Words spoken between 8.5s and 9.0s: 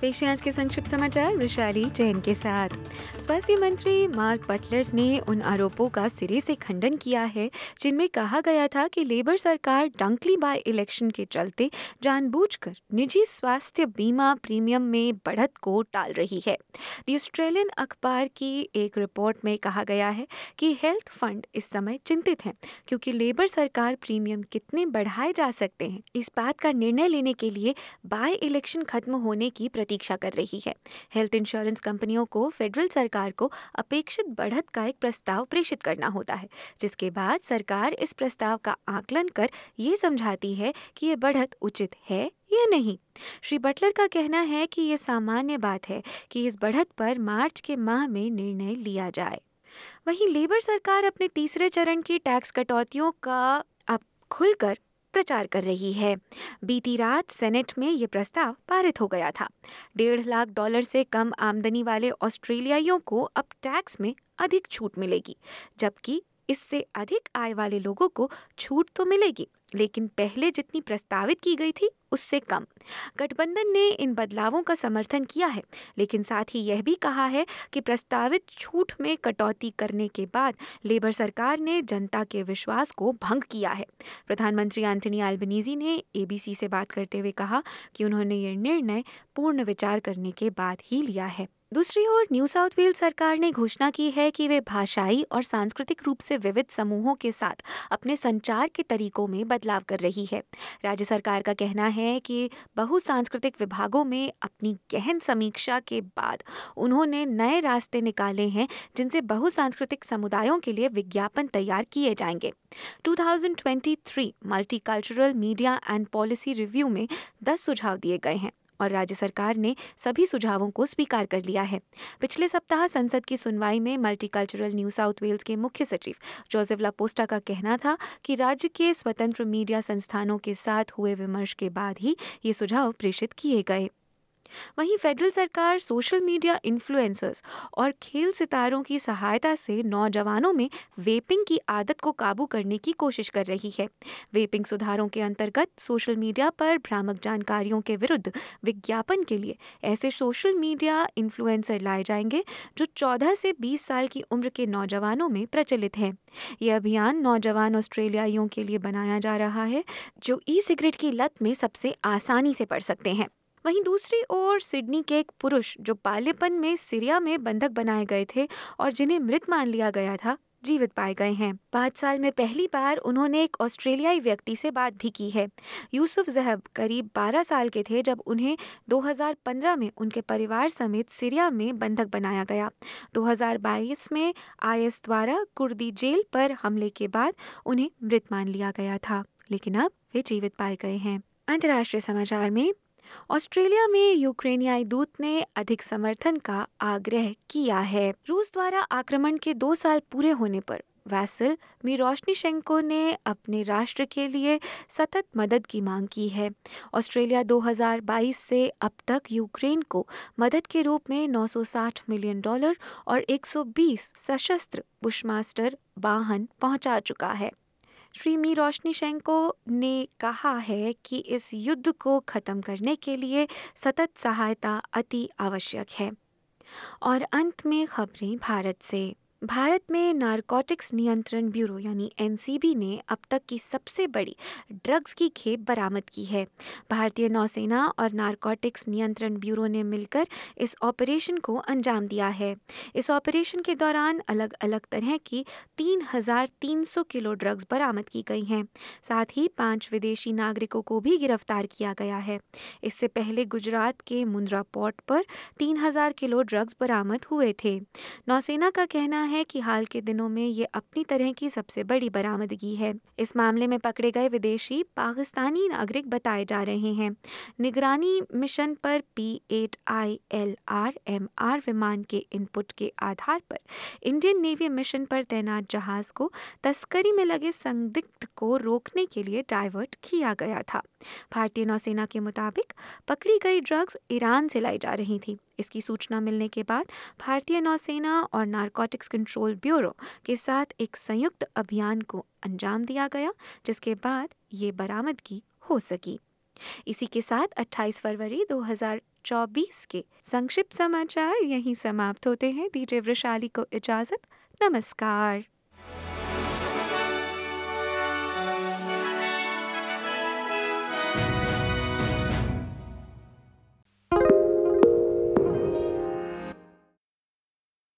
था